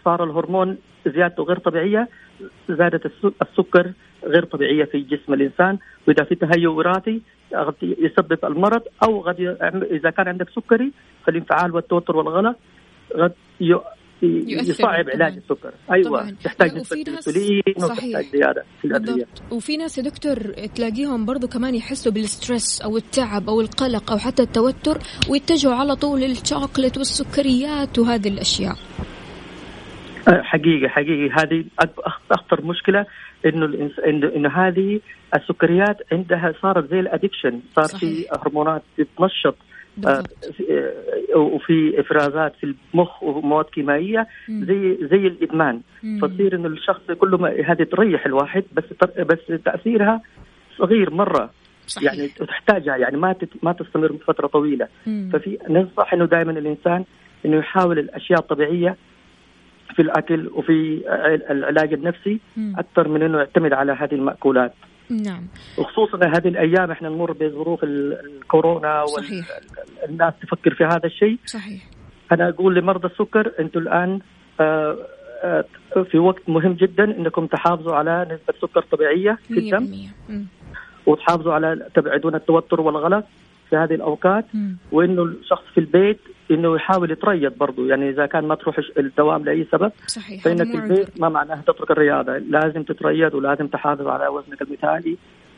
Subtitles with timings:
[0.04, 2.08] صار الهرمون زيادته غير طبيعية
[2.70, 3.92] الس- السكر
[4.24, 5.78] غير طبيعية في جسم الإنسان
[6.08, 7.20] وإذا في تهيؤ وراثي
[7.54, 9.40] قد يسبب المرض أو قد
[9.90, 10.92] إذا كان عندك سكري
[11.26, 12.56] فالانفعال والتوتر والقلق
[13.18, 13.32] قد
[14.22, 14.88] يصعب.
[15.14, 16.36] علاج السكر أيوة طبعاً.
[16.44, 17.90] تحتاج انسولين صحيح.
[18.18, 20.36] وتحتاج زيادة في بالضبط وفي ناس يا دكتور
[20.74, 24.98] تلاقيهم برضو كمان يحسوا بال stress أو التعب أو القلق أو حتى التوتر
[25.30, 28.74] ويتجهوا على طول للشوكولات والسكريات وهذه الأشياء
[30.28, 31.64] حقيقة حقيقي هذه
[32.30, 33.06] أخطر مشكلة
[33.46, 33.98] إنه الإنس...
[33.98, 35.00] إنه إنه هذه
[35.34, 37.90] السكريات عندها صارت زي الأدكشن صار في
[38.22, 38.30] صحيح.
[38.42, 39.56] هرمونات بتنشط
[40.06, 40.22] آه،
[40.56, 40.90] في-
[41.34, 44.26] آه، وفي إفرازات في المخ ومواد كيميائية.
[44.50, 45.80] زي زي الإدمان.
[46.22, 48.84] فتصير إنه الشخص كل ما هذه تريح الواحد بس
[49.18, 50.20] بس تأثيرها
[50.78, 51.50] صغير مرة
[51.86, 52.12] صحيح.
[52.12, 55.30] يعني تحتاجها يعني ما ما تستمر فتره طويلة مم.
[55.32, 57.04] ففي ننصح إنه دائما الإنسان
[57.46, 58.96] إنه يحاول الأشياء الطبيعية
[59.96, 61.02] في الأكل وفي
[61.50, 62.40] العلاج النفسي.
[62.78, 64.72] أكثر من إنه يعتمد على هذه المأكولات
[65.10, 65.42] نعم
[65.78, 69.02] وخصوصا هذه الأيام إحنا نمر بظروف ال- الكورونا.
[70.08, 71.82] والناس تفكر في هذا الشيء صحيح
[72.32, 74.18] أنا أقول لمرضى السكر أنتم الآن
[74.60, 74.96] آه،
[75.44, 75.64] آه،
[76.10, 80.44] في وقت مهم جدا إنكم تحافظوا على نسبة سكر طبيعية في الدم 100% مم.
[81.06, 83.24] وتحافظوا على تبعدون التوتر والغلق
[83.70, 84.76] في هذه الأوقات مم.
[84.92, 89.66] وإنه الشخص في البيت إنه يحاول يتريض برضه يعني إذا كان ما تروح الدوام لأي
[89.72, 91.20] سبب صحيح فإنك في البيت.
[91.20, 92.38] ما معناه تترك الرياضة.
[92.38, 95.16] لازم تتريض ولازم تحافظ على وزنك المثالي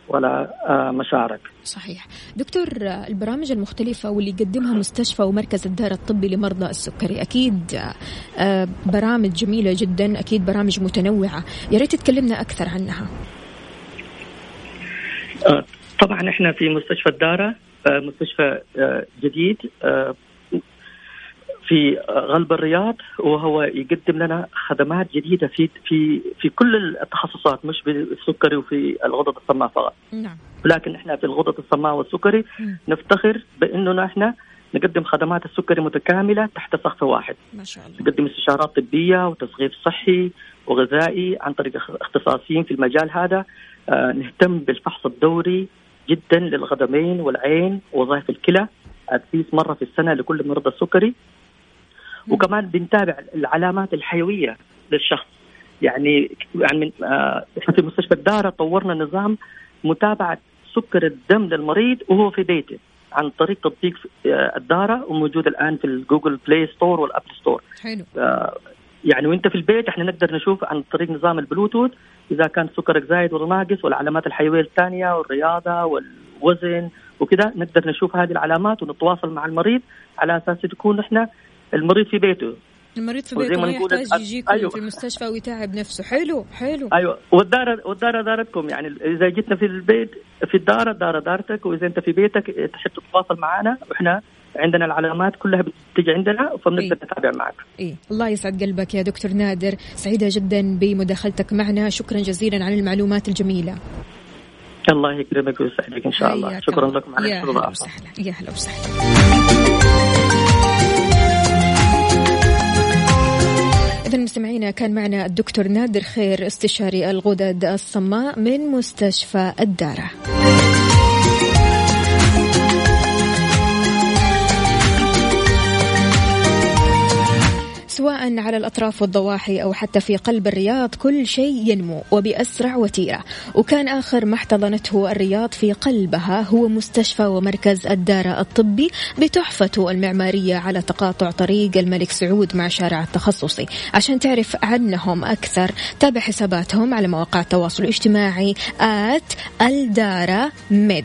[0.09, 1.41] ولا آه، مشاعرك.
[1.65, 2.07] صحيح.
[2.37, 7.75] دكتور آه، البرامج المختلفة واللي يقدمها مستشفى ومركز الدار الطبي لمرضى السكري أكيد
[8.39, 11.45] آه، برامج جميلة جدا أكيد برامج متنوعة.
[11.73, 13.07] يا ريت تكلمنا أكثر عنها.
[16.01, 17.55] طبعا إحنا في مستشفى الدارة
[17.87, 18.61] مستشفى
[19.23, 19.57] جديد
[21.69, 28.57] في غلب الرياض وهو يقدم لنا خدمات جديدة في في في كل التخصصات مش بالسكري
[28.57, 29.95] وفي الغدد الصماء فقط.
[30.13, 30.37] نعم.
[30.65, 32.45] ولكن إحنا في الغدد الصماء والسكري.
[32.89, 34.35] نفتخر بإننا إحنا
[34.75, 37.35] نقدم خدمات السكري متكاملة تحت سقف واحد.
[37.55, 37.97] ما شاء الله.
[38.01, 40.31] نقدم استشارات طبية وتصغير صحي
[40.67, 43.45] وغذائي عن طريق اخ- اختصاصيين في المجال هذا.
[43.89, 45.69] آه، نهتم بالفحص الدوري
[46.09, 48.67] جدا للقدمين والعين ووظائف الكلى.
[49.09, 51.15] أتليس مرة في السنة لكل مرضى السكري.
[52.31, 54.57] وكمان بنتابع العلامات الحيوية
[54.93, 55.27] للشخص.
[55.83, 59.39] يعني يعني من آه، إحنا في مستشفى الدارة طورنا نظام
[59.85, 60.39] متابعة
[60.75, 62.79] سكر الدم للمريض وهو في بيته
[63.13, 63.95] عن طريق تطبيق
[64.27, 67.63] آه، الدارة وموجود الآن في ال Google Play Store وال Apple Store.
[67.83, 68.05] حلو.
[68.19, 68.59] آه،
[69.05, 71.91] يعني وإنت في البيت إحنا نقدر نشوف عن طريق نظام البلوتوث
[72.31, 76.89] إذا كان سكرك زايد ولا ناقص والعلامات الحيوية الثانية والرياضة والوزن
[77.21, 79.81] وكذا نقدر نشوف هذه العلامات ونتواصل مع المريض
[80.19, 81.29] على أساس تكون إحنا
[81.75, 82.55] المريض في بيته.
[82.97, 84.71] المريض في بيته ما يحتاج يجيكم أيوة.
[84.71, 86.05] في المستشفى ويتعب نفسه.
[86.05, 86.89] حلو حلو.
[86.93, 87.19] أيوه.
[87.33, 90.11] والدار والدار دارتكم يعني إذا جيتنا في البيت
[90.51, 94.21] في الدار الدار دارتك وإذا أنت في بيتك تحب تتواصل معنا وإحنا
[94.57, 97.05] عندنا العلامات كلها بتيجي عندنا فبنقدر إيه.
[97.05, 97.55] نتابع معك.
[97.81, 97.95] إيه.
[98.11, 99.75] الله يسعد قلبك يا دكتور نادر.
[99.95, 101.91] سعيدة جدا بمداخلتك معنا.
[101.91, 103.75] شكرا جزيلا على المعلومات الجميلة.
[104.91, 106.61] الله يكرمك ويسعدك إن شاء الله.
[106.61, 106.91] شكرا.
[106.91, 107.87] لكم على الاستضافه
[108.19, 110.08] يا هلا وسهلا.
[114.09, 120.11] إذا مستمعينا كان معنا الدكتور نادر خير استشاري الغدد الصماء من مستشفى الدارة.
[127.99, 133.25] سواء على الأطراف والضواحي أو حتى في قلب الرياض كل شيء ينمو وبأسرع وتيرة.
[133.55, 140.83] وكان آخر ما احتضنته الرياض في قلبها هو مستشفى ومركز الدارة الطبي بتحفته المعمارية على
[140.83, 143.67] تقاطع طريق الملك سعود مع شارع التخصصي.
[143.95, 151.05] عشان تعرف عنهم أكثر تابع حساباتهم على مواقع التواصل الاجتماعي آت الدارة ميد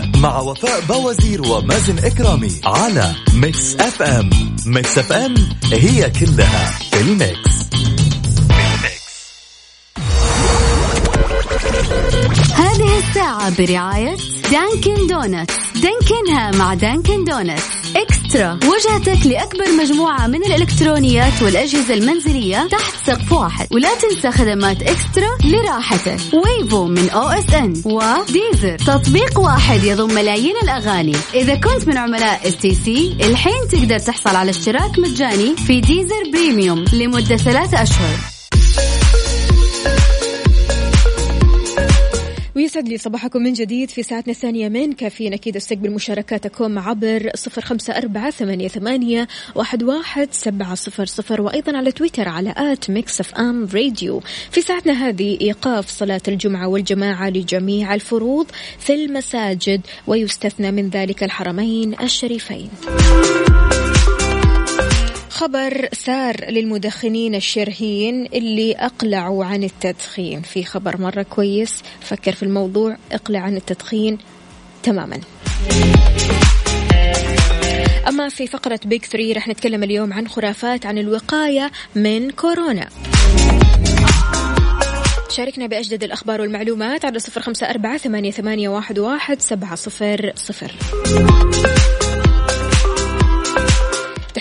[0.21, 4.29] مع وفاء بوازير ومازن إكرامي على Mix FM
[4.65, 7.51] Mix FM it's all in the mix.
[12.53, 14.17] هذه الساعة برعاية
[14.51, 15.55] Dunkin' Donuts.
[15.75, 17.63] دانكنها مع Dunkin' Donuts.
[18.31, 23.67] eXtra وجهتك لأكبر مجموعة من الإلكترونيات والأجهزة المنزلية تحت سقف واحد.
[23.71, 26.19] ولا تنسى خدمات eXtra لراحتك.
[26.33, 28.77] Wavo من OSN و Deezer.
[28.77, 31.15] تطبيق واحد يضم ملايين الأغاني.
[31.33, 37.37] إذا كنت من عملاء STC الحين تقدر تحصل على اشتراك مجاني في Deezer Premium لمدة
[37.37, 38.30] ثلاثة أشهر.
[42.55, 47.61] ويسعد لي صباحكم من جديد في ساعتنا الثانية من كافيين أكيد أستقبل مشاركاتكم عبر صفر
[47.61, 53.19] خمسة أربعة ثمانية, ثمانية واحد, واحد سبعة صفر صفر وأيضا على تويتر على at Mix
[53.19, 54.21] FM Radio.
[54.51, 58.47] في ساعتنا هذه إيقاف صلاة الجمعة والجماعة لجميع الفروض
[58.79, 62.69] في المساجد ويستثنى من ذلك الحرمين الشريفين.
[65.41, 70.41] خبر سار للمدخنين الشرهين اللي أقلعوا عن التدخين.
[70.41, 71.83] في خبر مرة كويس.
[72.01, 72.97] فكر في الموضوع.
[73.11, 74.17] اقلع عن التدخين
[74.83, 75.19] تماما.
[78.07, 82.89] أما في فقرة بيج 3 رح نتكلم اليوم عن خرافات عن الوقاية من كورونا.
[85.29, 90.71] شاركنا بأجدد الأخبار والمعلومات على صفر خمسة أربعة ثمانية, واحد سبعة صفر صفر.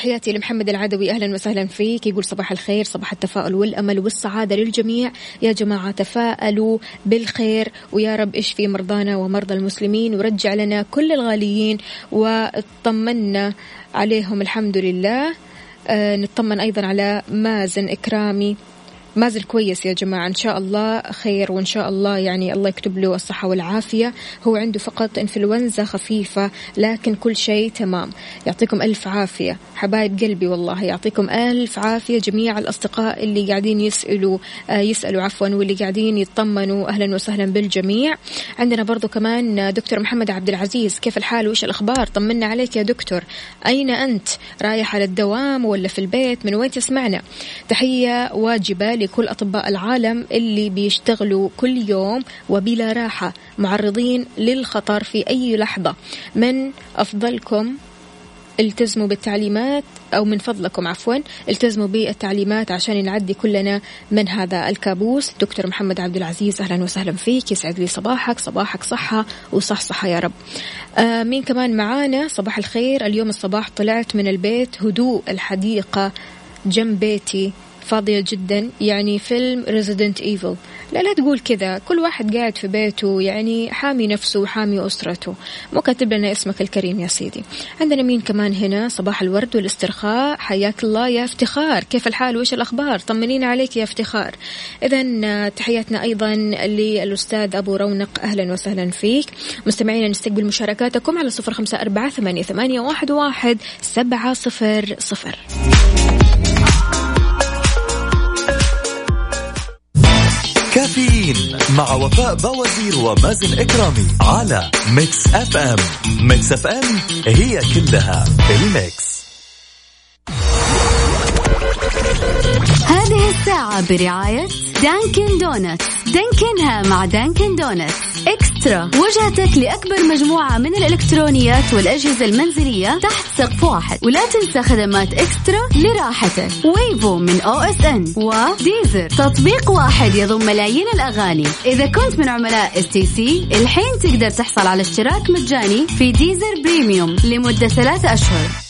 [0.01, 1.11] تحياتي لمحمد العدوي.
[1.11, 2.07] أهلا وسهلا فيك.
[2.07, 5.13] يقول صباح الخير صباح التفاؤل والأمل والسعادة للجميع.
[5.43, 7.73] يا جماعة تفاءلوا بالخير.
[7.93, 11.79] ويا رب اشفي مرضانا ومرضى المسلمين؟ ورجع لنا كل الغاليين.
[12.13, 13.55] واطمنا
[13.95, 15.35] عليهم الحمد لله.
[15.89, 18.57] آه نطمن أيضا على مازن إكرامي.
[19.17, 20.27] مازل كويس يا جماعة.
[20.27, 24.15] إن شاء الله خير وإن شاء الله يعني الله يكتب له الصحة والعافية.
[24.45, 28.11] هو عنده فقط إنفلونزا خفيفة لكن كل شيء تمام.
[28.47, 29.57] يعطيكم ألف عافية.
[29.75, 32.19] حبايب قلبي والله يعطيكم ألف عافية.
[32.19, 34.39] جميع الأصدقاء اللي قاعدين يسألوا
[34.71, 36.89] آه يسألوا عفوا واللي قاعدين يطمنوا.
[36.89, 38.15] أهلا وسهلا بالجميع.
[38.59, 40.99] عندنا برضو كمان دكتور محمد عبد العزيز.
[40.99, 43.25] كيف الحال؟ وإيش الأخبار؟ طمنا عليك يا دكتور.
[43.67, 44.29] أين أنت؟
[44.63, 47.23] رايح على الدوام ولا في البيت؟ من وين تسمعنا؟
[47.69, 55.57] تحية واجبة لكل أطباء العالم اللي بيشتغلوا كل يوم وبلا راحة معرضين للخطر في أي
[55.57, 55.95] لحظة.
[56.35, 57.75] من أفضلكم؟
[58.61, 59.85] التزموا بالتعليمات
[60.15, 61.17] أو من فضلكم عفوا
[61.49, 65.31] التزموا بالتعليمات عشان نعدي كلنا من هذا الكابوس.
[65.41, 67.53] دكتور محمد عبد العزيز أهلا وسهلا فيك.
[67.53, 68.39] يسعد لي صباحك.
[68.39, 70.33] صباحك صحة وصح صحة يا رب.
[70.99, 72.29] آه مين كمان معانا.
[72.29, 73.07] صباح الخير.
[73.07, 76.13] اليوم الصباح طلعت من البيت هدوء الحديقة
[76.67, 77.53] جنب بيتي.
[77.83, 80.57] فاضية جدا يعني فيلم Resident Evil
[80.93, 81.79] لا لا تقول كذا.
[81.79, 85.35] كل واحد قاعد في بيته يعني حامي نفسه وحامي أسرته.
[85.73, 87.45] مو كاتب لنا اسمك الكريم يا سيدي.
[87.81, 90.39] عندنا مين كمان هنا؟ صباح الورد والاسترخاء.
[90.39, 91.85] حياك الله يا افتخار.
[91.85, 94.35] كيف الحال؟ وإيش الأخبار؟ طمنينا عليك يا افتخار.
[94.83, 96.35] إذا تحياتنا أيضا
[96.67, 98.21] للأستاذ أبو رونق.
[98.23, 99.27] أهلا وسهلا فيك.
[99.67, 105.39] مستمعينا نستقبل مشاركاتكم على صفر خمسة أربعة ثمانية, واحد سبعة صفر صفر.
[110.75, 115.57] كافيين مع وفاء بوازير ومازن إكرامي على Mix FM.
[115.57, 115.77] Mix
[116.21, 119.21] FM it's all in the mix.
[122.87, 124.49] هذه الساعة برعاية
[124.83, 125.87] Dunkin' Donuts.
[126.07, 128.10] دانكنها مع Dunkin' Donuts.
[128.29, 128.91] eXtra.
[129.01, 133.99] وجهتك لأكبر مجموعة من الإلكترونيات والأجهزة المنزلية تحت سقف واحد.
[134.03, 136.49] ولا تنسى خدمات eXtra لراحتك.
[136.65, 141.47] Wavo من OSN و Deezer تطبيق واحد يضم ملايين الأغاني.
[141.67, 147.69] إذا كنت من عملاء STC الحين تقدر تحصل على اشتراك مجاني في Deezer Premium لمدة
[147.69, 148.70] ثلاثة أشهر.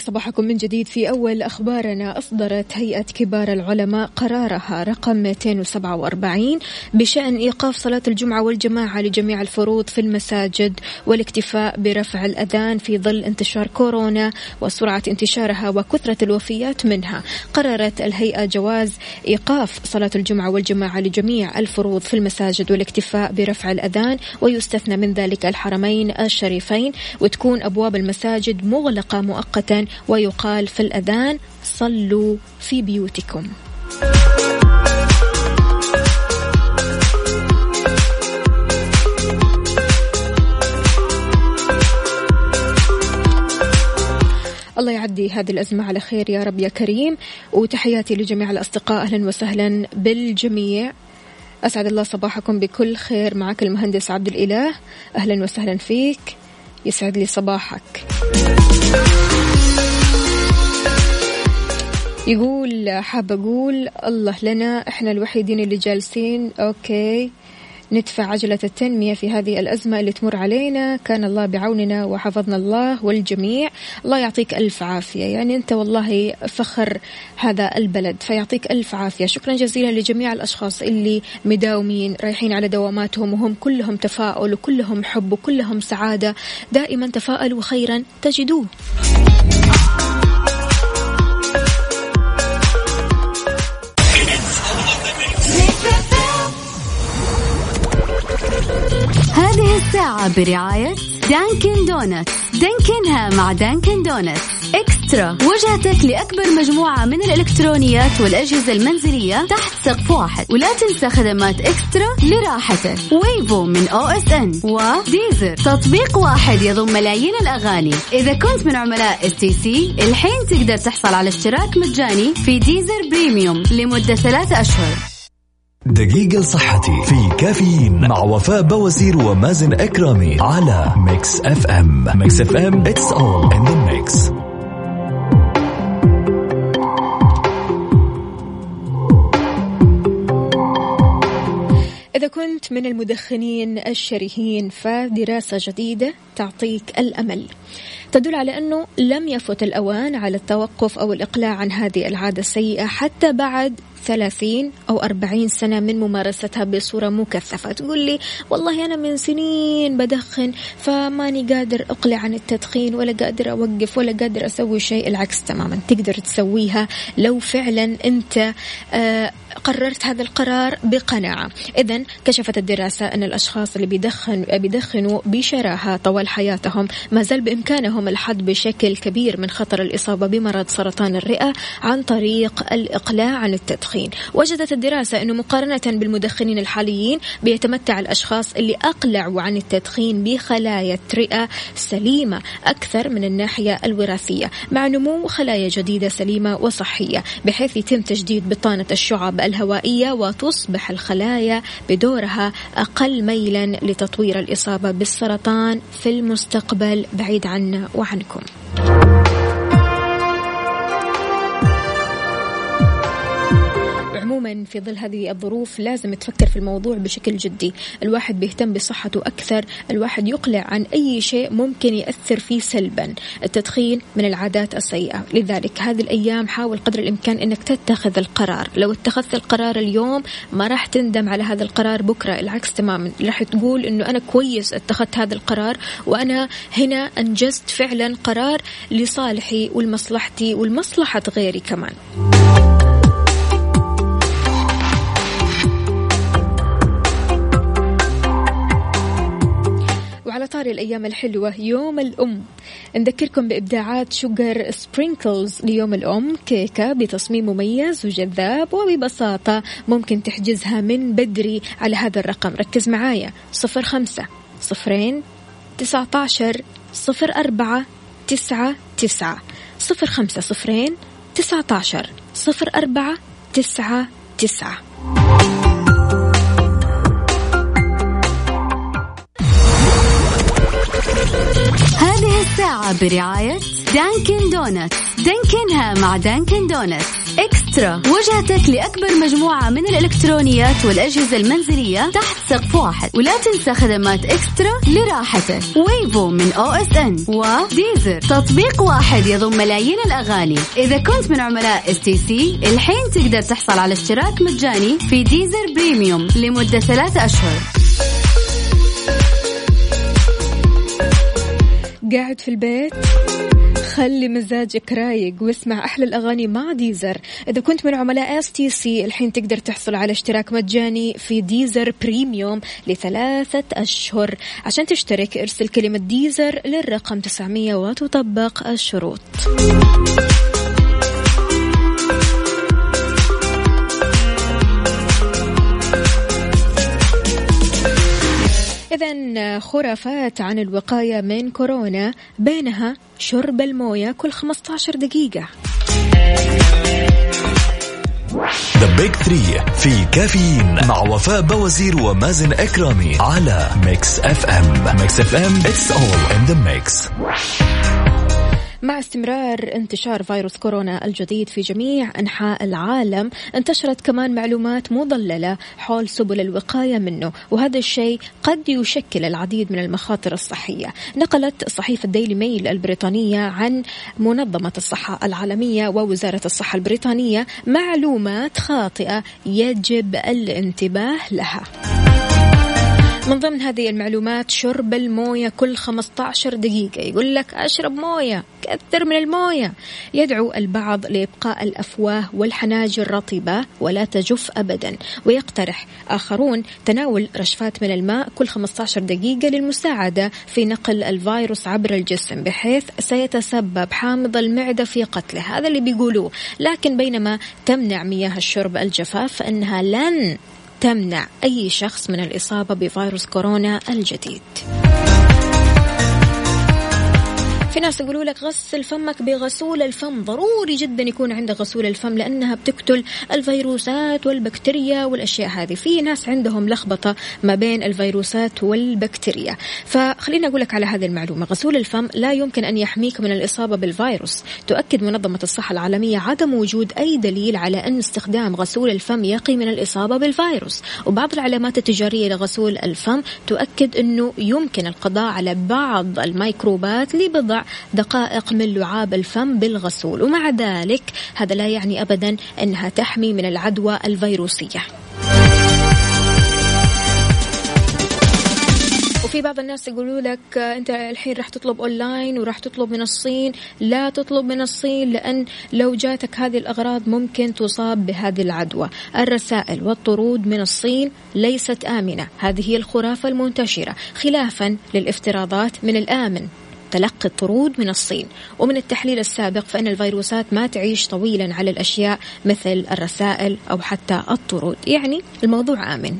[0.00, 2.18] صباحكم من جديد في أول أخبارنا.
[2.18, 6.58] أصدرت هيئة كبار العلماء قرارها رقم 247
[6.94, 13.66] بشأن إيقاف صلاة الجمعة والجماعة لجميع الفروض في المساجد والاكتفاء برفع الأذان في ظل انتشار
[13.66, 17.22] كورونا وسرعة انتشارها وكثرة الوفيات منها.
[17.54, 24.96] قررت الهيئة جواز إيقاف صلاة الجمعة والجماعة لجميع الفروض في المساجد والاكتفاء برفع الأذان ويستثنى
[24.96, 33.46] من ذلك الحرمين الشريفين وتكون أبواب المساجد مغلقة مؤقتا ويقال في الأذان صلوا في بيوتكم
[44.78, 47.16] الله يعدي هذه الأزمة على خير يا رب يا كريم
[47.52, 50.92] وتحياتي لجميع الأصدقاء أهلا وسهلا بالجميع.
[51.64, 54.74] أسعد الله صباحكم بكل خير معك المهندس عبد الإله.
[55.16, 56.36] أهلا وسهلا فيك.
[56.86, 58.06] يسعد لي صباحك.
[62.30, 66.50] يقول حاب أقول الله لنا إحنا الوحيدين اللي جالسين.
[66.60, 67.30] أوكي.
[67.92, 70.96] ندفع عجلة التنمية في هذه الأزمة اللي تمر علينا.
[70.96, 73.70] كان الله بعوننا وحفظنا الله والجميع.
[74.04, 75.24] الله يعطيك ألف عافية.
[75.24, 76.98] يعني أنت والله فخر
[77.36, 79.26] هذا البلد فيعطيك ألف عافية.
[79.26, 85.80] شكرا جزيلا لجميع الأشخاص اللي مداومين رايحين على دواماتهم وهم كلهم تفاؤل وكلهم حب وكلهم
[85.80, 86.34] سعادة.
[86.72, 88.64] دائما تفاءلوا خيرا تجدوه.
[99.70, 100.94] هذه الساعة برعاية
[101.28, 102.32] Dunkin' Donuts.
[102.52, 104.40] دانكنها مع Dunkin' Donuts.
[104.74, 105.30] eXtra.
[105.32, 110.46] وجهتك لأكبر مجموعة من الإلكترونيات والأجهزة المنزلية تحت سقف واحد.
[110.50, 112.98] ولا تنسى خدمات eXtra لراحتك.
[113.12, 114.60] Wavo من OSN.
[114.64, 115.56] و Deezer.
[115.56, 117.94] تطبيق واحد يضم ملايين الأغاني.
[118.12, 124.14] إذا كنت من عملاء STC الحين تقدر تحصل على اشتراك مجاني في Deezer Premium لمدة
[124.14, 125.09] ثلاثة أشهر.
[125.90, 133.12] دقيقة لصحتي في كافيين مع وفاء بوازير ومازن إكرامي على Mix FM Mix FM it's
[133.12, 134.32] all in the mix.
[142.16, 147.46] إذا كنت من المدخنين الشرهين فدراسة جديدة تعطيك الأمل.
[148.12, 153.32] تدل على أنه لم يفت الأوان على التوقف أو الإقلاع عن هذه العادة السيئة حتى
[153.32, 157.72] بعد ثلاثين أو أربعين سنة من ممارستها بصورة مكثفة.
[157.72, 158.18] تقول لي
[158.50, 164.46] والله أنا من سنين بدخن فماني قادر أقلع عن التدخين ولا قادر أوقف ولا قادر
[164.46, 165.08] أسوي شيء.
[165.08, 168.54] العكس تماما تقدر تسويها لو فعلا أنت
[168.92, 169.32] آه
[169.64, 171.50] قررت هذا القرار بقناعة.
[171.78, 178.44] إذا كشفت الدراسة أن الأشخاص اللي بيدخن بيدخنوا بشراهة طوال حياتهم ما زال بإمكانهم الحد
[178.46, 184.10] بشكل كبير من خطر الإصابة بمرض سرطان الرئة عن طريق الإقلاع عن التدخين.
[184.34, 192.42] وجدت الدراسة أنه مقارنة بالمدخنين الحاليين بيتمتع الأشخاص اللي أقلعوا عن التدخين بخلايا رئة سليمة
[192.64, 199.40] أكثر من الناحية الوراثية مع نمو خلايا جديدة سليمة وصحية بحيث يتم تجديد بطانة الشعب
[199.40, 208.40] الهوائية وتصبح الخلايا بدورها أقل ميلا لتطوير الإصابة بالسرطان في المستقبل بعيد عنا وعنكم
[214.40, 217.72] عموما في ظل هذه الظروف لازم تفكر في الموضوع بشكل جدي.
[218.02, 223.14] الواحد بيهتم بصحته أكثر الواحد يقلع عن أي شيء ممكن يأثر فيه سلبا.
[223.42, 225.24] التدخين من العادات السيئة.
[225.34, 228.68] لذلك هذه الأيام حاول قدر الإمكان أنك تتخذ القرار.
[228.76, 230.22] لو اتخذت القرار اليوم
[230.52, 232.40] ما راح تندم على هذا القرار بكرة.
[232.40, 233.10] العكس تماما.
[233.20, 235.76] راح تقول أنه أنا كويس اتخذت هذا القرار
[236.06, 241.92] وأنا هنا أنجزت فعلا قرار لصالحي ولمصلحتي ولمصلحة غيري كمان.
[250.50, 252.42] طاري الأيام الحلوة يوم الأم.
[252.96, 261.62] نذكركم بإبداعات Sugar Sprinkles ليوم الأم كيكة بتصميم مميز وجذاب وببساطة ممكن تحجزها من بدري
[261.80, 262.54] على هذا الرقم.
[262.54, 264.26] ركز معايا صفر خمسة
[264.60, 265.22] صفرين
[265.78, 267.86] تسعة عشر صفر أربعة
[268.26, 269.38] تسعة تسعة.
[269.78, 270.96] صفر خمسة صفرين
[271.34, 273.18] تسعة عشر صفر أربعة
[273.52, 274.08] تسعة
[274.38, 274.78] تسعة.
[281.96, 283.58] هذه الساعة برعاية
[283.94, 287.06] Dunkin' Donuts دانكنها مع Dunkin' Donuts
[287.38, 288.02] eXtra.
[288.06, 293.10] وجهتك لأكبر مجموعة من الإلكترونيات والأجهزة المنزلية تحت سقف واحد.
[293.14, 295.62] ولا تنسى خدمات eXtra لراحتك.
[295.76, 297.24] Wavo من OSN.
[297.28, 300.58] و Deezer تطبيق واحد يضم ملايين الأغاني.
[300.76, 306.80] إذا كنت من عملاء STC الحين تقدر تحصل على اشتراك مجاني في Deezer Premium لمدة
[306.80, 307.79] ثلاثة أشهر.
[312.12, 312.94] قاعد في البيت؟
[313.94, 317.16] خلي مزاجك رايق واسمع أحلى الأغاني مع Deezer.
[317.48, 323.64] إذا كنت من عملاء STC الحين تقدر تحصل على اشتراك مجاني في Deezer Premium لثلاثة
[323.72, 324.34] أشهر.
[324.64, 329.20] عشان تشترك ارسل كلمة Deezer للرقم 900 وتطبق الشروط.
[338.92, 345.48] إذا خرافات عن الوقاية من كورونا بينها شرب الموية كل 15 دقيقة.
[348.78, 355.56] The Big 3 في كافيين مع وفاء بوازير ومازن إكرامي على Mix FM Mix FM
[355.56, 357.08] it's all in the mix
[358.82, 366.08] مع استمرار انتشار فيروس كورونا الجديد في جميع أنحاء العالم انتشرت كمان معلومات مضللة حول
[366.08, 370.94] سبل الوقاية منه وهذا الشيء قد يشكل العديد من المخاطر الصحية.
[371.16, 373.82] نقلت صحيفة ديلي ميل البريطانية عن
[374.18, 381.62] منظمة الصحة العالمية ووزارة الصحة البريطانية معلومات خاطئة يجب الانتباه لها.
[383.30, 387.00] من ضمن هذه المعلومات شرب الموية كل 15 دقيقة.
[387.00, 389.72] يقول لك أشرب موية كثر من الموية.
[390.14, 394.96] يدعو البعض لإبقاء الأفواه والحناجر رطبة ولا تجف أبدا.
[395.26, 402.42] ويقترح آخرون تناول رشفات من الماء كل 15 دقيقة للمساعدة في نقل الفيروس عبر الجسم
[402.42, 405.40] بحيث سيتسبب حامض المعدة في قتله.
[405.40, 406.30] هذا اللي بيقولوه.
[406.60, 410.38] لكن بينما تمنع مياه الشرب الجفاف فإنها لن
[410.80, 414.42] تمنع أي شخص من الإصابة بفيروس كورونا الجديد.
[417.70, 420.24] في ناس يقولوا لك غسل فمك بغسول الفم.
[420.24, 425.74] ضروري جدا يكون عندك غسول الفم لأنها بتقتل الفيروسات والبكتيريا والأشياء هذه.
[425.74, 429.56] في ناس عندهم لخبطة ما بين الفيروسات والبكتيريا.
[429.84, 431.46] فخليني أقول لك على هذه المعلومة.
[431.46, 434.44] غسول الفم لا يمكن أن يحميك من الإصابة بالفيروس.
[434.66, 439.68] تؤكد منظمة الصحة العالمية عدم وجود أي دليل على أن استخدام غسول الفم يقي من
[439.68, 440.82] الإصابة بالفيروس.
[441.06, 447.59] وبعض العلامات التجارية لغسول الفم تؤكد أنه يمكن القضاء على بعض الميكروبات لبضع
[447.94, 450.22] دقائق من لعاب الفم بالغسول.
[450.22, 451.02] ومع ذلك
[451.34, 454.80] هذا لا يعني أبدا أنها تحمي من العدوى الفيروسية.
[459.24, 463.52] وفي بعض الناس يقولوا لك أنت الحين راح تطلب أونلاين وراح تطلب من الصين.
[463.80, 468.90] لا تطلب من الصين لأن لو جاتك هذه الأغراض ممكن تصاب بهذه العدوى.
[469.16, 472.28] الرسائل والطرود من الصين ليست آمنة.
[472.38, 476.48] هذه هي الخرافة المنتشرة خلافا للافتراضات من الآمن.
[476.90, 478.26] تلقي الطرود من الصين.
[478.58, 484.76] ومن التحليل السابق فإن الفيروسات ما تعيش طويلا على الأشياء مثل الرسائل أو حتى الطرود.
[484.86, 486.16] يعني الموضوع آمن.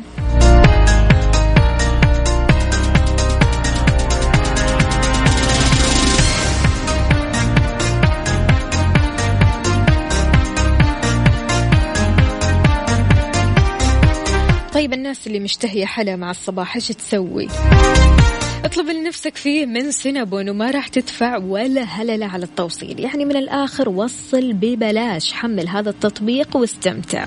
[14.74, 17.48] طيب الناس اللي مشتهية حلا مع الصباح إيش تسوي؟
[18.64, 23.00] اطلب لنفسك فيه من سينابون وما راح تدفع ولا هللة على التوصيل.
[23.00, 25.32] يعني من الآخر وصل ببلاش.
[25.32, 27.26] حمل هذا التطبيق واستمتع.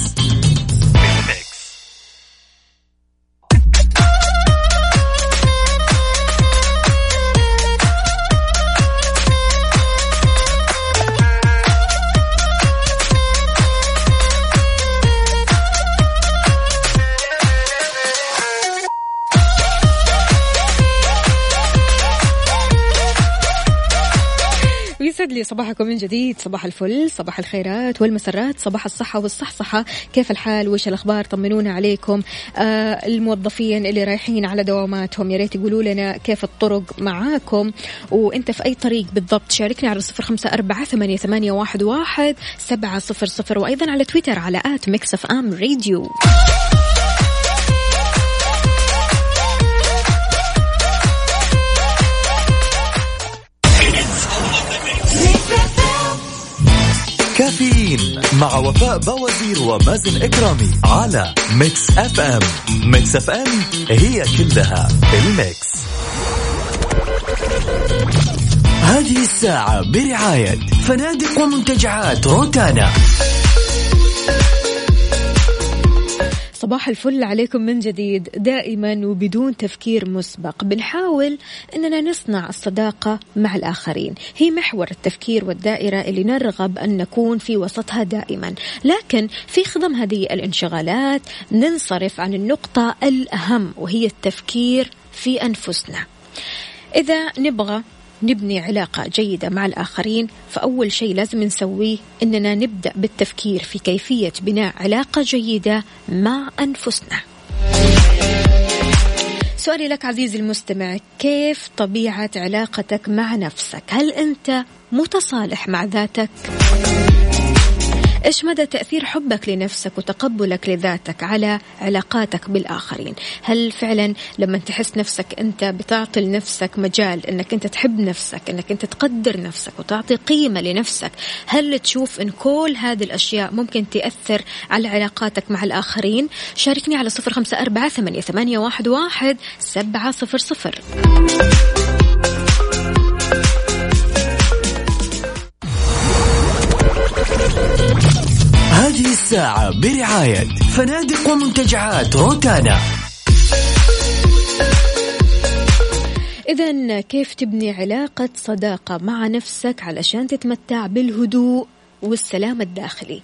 [25.41, 26.39] لي صباحكم من جديد.
[26.39, 29.85] صباح الفل صباح الخيرات والمسرات صباح الصحة والصحصحة.
[30.13, 32.21] كيف الحال؟ وش الأخبار؟ طمنونا عليكم.
[32.57, 37.71] آه الموظفين اللي رايحين على دواماتهم يا ريت يقولوا لنا كيف الطرق معاكم.
[38.11, 42.99] وإنت في أي طريق بالضبط؟ شاركني على صفر خمسة أربعة ثمانية, ثمانية واحد, واحد سبعة
[42.99, 46.09] صفر صفر وأيضا على تويتر على at Mix FM Radio.
[57.41, 62.39] كافيين مع وفاء بوازير ومازن إكرامي على Mix FM.
[62.69, 63.47] Mix FM
[63.89, 65.67] هي كلها ال mix.
[68.81, 72.89] هذه الساعة برعاية فنادق ومنتجعات روتانا.
[76.61, 78.29] صباح الفل عليكم من جديد.
[78.37, 81.37] دائما وبدون تفكير مسبق بنحاول
[81.75, 84.15] إننا نصنع الصداقة مع الآخرين.
[84.37, 88.55] هي محور التفكير والدائرة اللي نرغب أن نكون في وسطها دائما.
[88.83, 91.21] لكن في خضم هذه الانشغالات
[91.51, 96.05] ننصرف عن النقطة الأهم وهي التفكير في أنفسنا.
[96.95, 97.83] إذا نبغى
[98.23, 104.73] نبني علاقة جيدة مع الآخرين فأول شيء لازم نسويه إننا نبدأ بالتفكير في كيفية بناء
[104.77, 107.19] علاقة جيدة مع أنفسنا
[109.57, 116.29] سؤالي لك عزيزي المستمع كيف طبيعة علاقتك مع نفسك هل أنت متصالح مع ذاتك؟
[118.25, 125.39] إيش مدى تأثير حبك لنفسك وتقبلك لذاتك على علاقاتك بالآخرين؟ هل فعلا لما تحس نفسك
[125.39, 131.11] أنت بتعطي لنفسك مجال أنك أنت تحب نفسك أنك أنت تقدر نفسك وتعطي قيمة لنفسك
[131.47, 137.33] هل تشوف أن كل هذه الأشياء ممكن تأثر على علاقاتك مع الآخرين؟ شاركني على صفر
[137.33, 140.81] خمسة أربعة ثمانية واحد سبعة صفر صفر.
[148.91, 152.77] هذه الساعة برعاية فنادق ومنتجعات روتانا.
[156.49, 161.67] إذا كيف تبني علاقة صداقة مع نفسك علشان تتمتع بالهدوء
[162.01, 163.21] والسلام الداخلي؟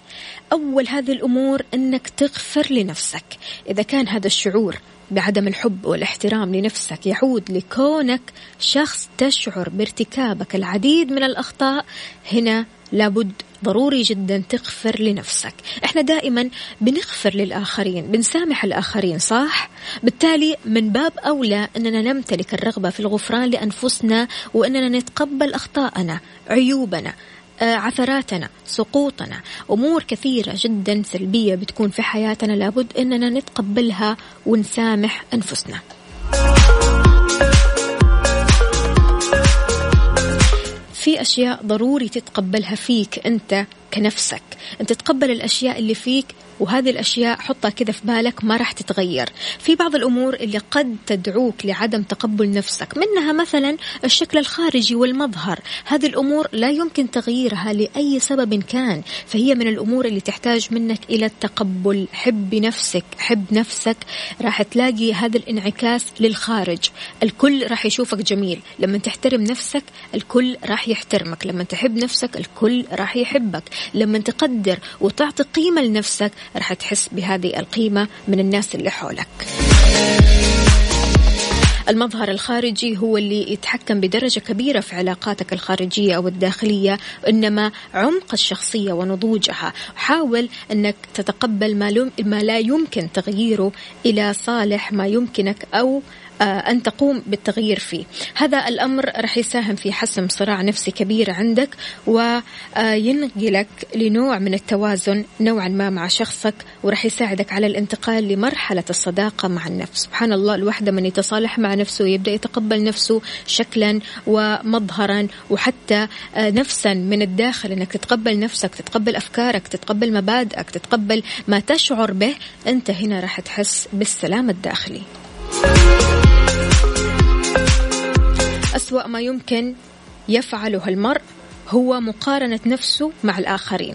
[0.52, 3.24] أول هذه الأمور أنك تغفر لنفسك.
[3.70, 4.76] إذا كان هذا الشعور
[5.10, 8.22] بعدم الحب والاحترام لنفسك يعود لكونك
[8.60, 11.84] شخص تشعر بارتكابك العديد من الأخطاء
[12.32, 13.32] هنا لابد
[13.64, 15.54] ضروري جدا تغفر لنفسك.
[15.84, 19.70] إحنا دائما بنغفر للآخرين بنسامح الآخرين صح؟
[20.02, 27.12] بالتالي من باب أولى أننا نمتلك الرغبة في الغفران لأنفسنا وأننا نتقبل أخطاءنا عيوبنا
[27.60, 29.40] آه، عثراتنا سقوطنا.
[29.70, 35.80] أمور كثيرة جدا سلبية بتكون في حياتنا لابد أننا نتقبلها ونسامح أنفسنا.
[40.98, 43.66] في أشياء ضروري تتقبلها فيك أنت.
[43.94, 44.42] كنفسك.
[44.80, 46.26] أنت تتقبل الأشياء اللي فيك
[46.60, 49.28] وهذه الأشياء حطها كذا في بالك ما راح تتغير.
[49.58, 55.60] في بعض الأمور اللي قد تدعوك لعدم تقبل نفسك منها مثلا الشكل الخارجي والمظهر.
[55.84, 61.26] هذه الأمور لا يمكن تغييرها لأي سبب كان فهي من الأمور اللي تحتاج منك إلى
[61.26, 62.08] التقبل.
[62.12, 63.96] حب نفسك حب نفسك.
[64.40, 66.78] راح تلاقي هذا الانعكاس للخارج.
[67.22, 68.60] الكل راح يشوفك جميل.
[68.78, 69.82] لما تحترم نفسك
[70.14, 71.46] الكل راح يحترمك.
[71.46, 73.62] لما تحب نفسك الكل راح يحبك.
[73.94, 79.28] لما تقدر وتعطي قيمة لنفسك راح تحس بهذه القيمة من الناس اللي حولك.
[81.88, 88.92] المظهر الخارجي هو اللي يتحكم بدرجة كبيرة في علاقاتك الخارجية أو الداخلية إنما عمق الشخصية
[88.92, 89.72] ونضوجها.
[89.96, 91.76] حاول أنك تتقبل
[92.24, 93.72] ما لا يمكن تغييره
[94.06, 96.02] إلى صالح ما يمكنك أو
[96.42, 98.04] أن تقوم بالتغيير فيه.
[98.34, 101.68] هذا الأمر رح يساهم في حسم صراع نفسي كبير عندك
[102.06, 109.66] وينقلك لنوع من التوازن نوعا ما مع شخصك ورح يساعدك على الانتقال لمرحلة الصداقة مع
[109.66, 110.02] النفس.
[110.02, 116.94] سبحان الله الواحدة من يتصالح مع نفسه يبدأ يتقبل نفسه شكلا ومظهرا وحتى آه، نفسا
[116.94, 122.34] من الداخل إنك تتقبل نفسك تتقبل أفكارك تتقبل مبادئك تتقبل ما تشعر به
[122.66, 125.02] أنت هنا راح تحس بالسلام الداخلي.
[128.76, 129.74] أسوأ ما يمكن
[130.28, 131.20] يفعله المرء
[131.68, 133.94] هو مقارنة نفسه مع الآخرين.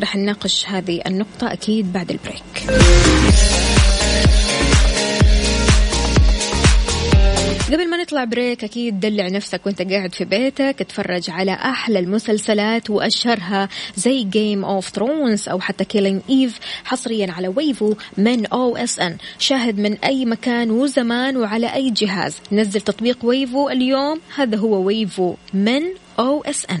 [0.00, 2.82] رح نناقش هذه النقطة أكيد بعد ال break.
[7.72, 12.90] قبل ما نطلع break أكيد دلع نفسك وأنت قاعد في بيتك اتفرج على أحلى المسلسلات
[12.90, 19.78] وأشهرها زي Game of Thrones أو حتى Killing Eve حصريا على Wavo من OSN شاهد
[19.78, 22.36] من أي مكان وزمان وعلى أي جهاز.
[22.52, 25.82] نزل تطبيق Wavo اليوم هذا هو Wavo من
[26.18, 26.80] OSN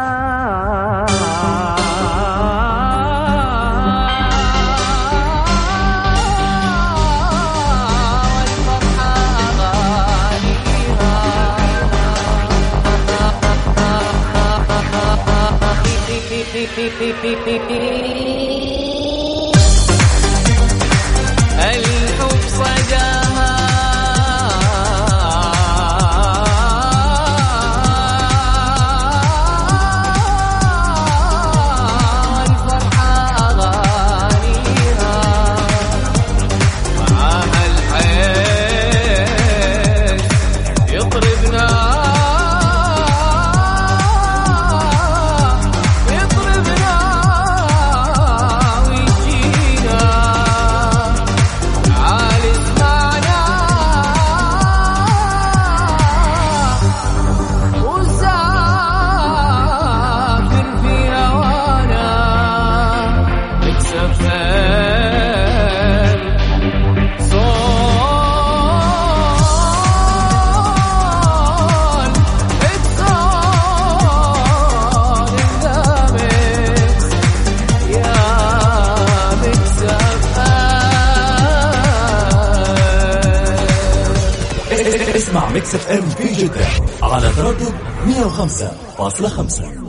[17.51, 17.90] Thank you.
[89.01, 89.80] 105.5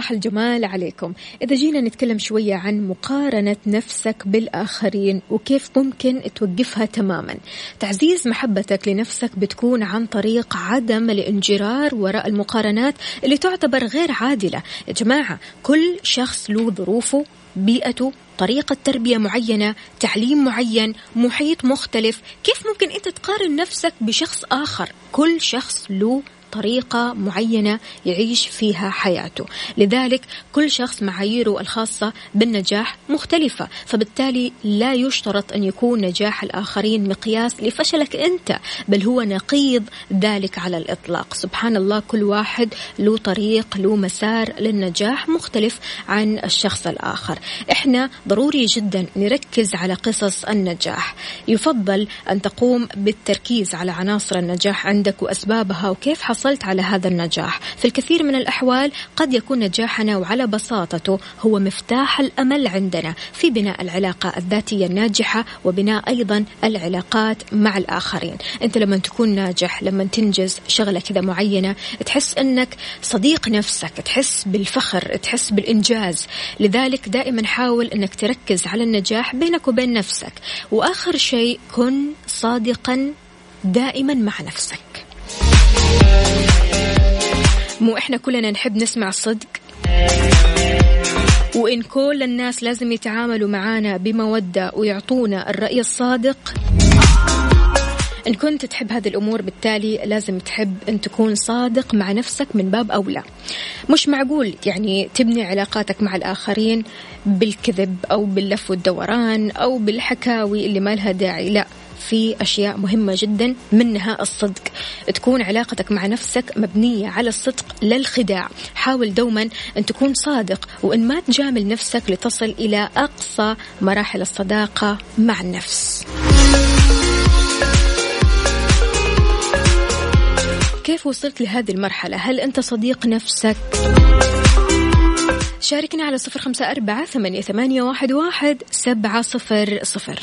[0.00, 1.12] صباح الجمال عليكم.
[1.42, 7.36] إذا جينا نتكلم شوية عن مقارنة نفسك بالآخرين وكيف ممكن توقفها تماما.
[7.80, 12.94] تعزيز محبتك لنفسك بتكون عن طريق عدم الانجرار وراء المقارنات
[13.24, 14.62] اللي تعتبر غير عادلة.
[14.88, 17.24] يا جماعة كل شخص له ظروفه
[17.56, 22.20] بيئته طريقة تربية معينة تعليم معين محيط مختلف.
[22.44, 26.22] كيف ممكن أنت تقارن نفسك بشخص آخر؟ كل شخص له
[26.52, 29.46] طريقة معينة يعيش فيها حياته.
[29.78, 30.20] لذلك
[30.52, 38.16] كل شخص معاييره الخاصة بالنجاح مختلفة فبالتالي لا يشترط أن يكون نجاح الآخرين مقياس لفشلك
[38.16, 39.84] أنت بل هو نقيض
[40.20, 41.34] ذلك على الإطلاق.
[41.34, 45.78] سبحان الله كل واحد له طريق له مسار للنجاح مختلف
[46.08, 47.38] عن الشخص الآخر.
[47.72, 51.14] إحنا ضروري جدا نركز على قصص النجاح.
[51.48, 57.60] يفضل أن تقوم بالتركيز على عناصر النجاح عندك وأسبابها وكيف حصلت على هذا النجاح.
[57.76, 63.82] في الكثير من الأحوال قد يكون نجاحنا وعلى بساطته هو مفتاح الأمل عندنا في بناء
[63.82, 68.36] العلاقة الذاتية الناجحة وبناء أيضا العلاقات مع الآخرين.
[68.62, 71.76] أنت لما تكون ناجح لما تنجز شغلة كذا معينة
[72.06, 76.26] تحس أنك صديق نفسك تحس بالفخر تحس بالإنجاز.
[76.60, 80.32] لذلك دائما حاول أنك تركز على النجاح بينك وبين نفسك.
[80.70, 81.94] وآخر شيء كن
[82.26, 83.12] صادقا
[83.64, 84.89] دائما مع نفسك.
[87.80, 89.48] مو إحنا كلنا نحب نسمع الصدق.
[91.56, 96.54] وإن كل الناس لازم يتعاملوا معانا بمودة ويعطونا الرأي الصادق
[98.26, 102.90] إن كنت تحب هذه الأمور بالتالي لازم تحب أن تكون صادق مع نفسك من باب
[102.90, 103.22] أولى.
[103.90, 106.84] مش معقول يعني تبني علاقاتك مع الآخرين
[107.26, 111.66] بالكذب أو باللف والدوران أو بالحكاوي اللي ما لها داعي لا.
[112.00, 114.62] في أشياء مهمة جدا منها الصدق.
[115.14, 121.08] تكون علاقتك مع نفسك مبنية على الصدق لا الخداع حاول دوما أن تكون صادق وأن
[121.08, 126.06] ما تجامل نفسك لتصل إلى أقصى مراحل الصداقة مع النفس.
[130.84, 133.56] كيف وصلت لهذه المرحلة؟ هل أنت صديق نفسك؟
[135.60, 137.04] شاركنا على صفر خمسة أربعة
[137.40, 137.82] ثمانية,
[138.12, 140.20] واحد سبعة صفر صفر.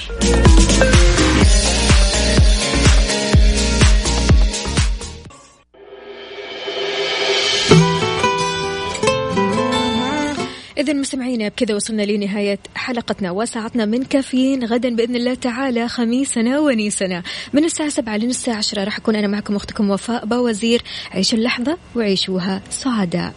[10.87, 14.63] إذا مستمعينا بكذا وصلنا لنهاية حلقتنا وساعتنا من كافيين.
[14.63, 17.23] غدا بإذن الله تعالى خميسنا ونيسنا.
[17.53, 20.81] من الساعة سبعة لين الساعة عشرة راح أكون أنا معكم أختكم وفاء باوزير.
[21.11, 23.33] عيشوا اللحظة وعيشوها سعداء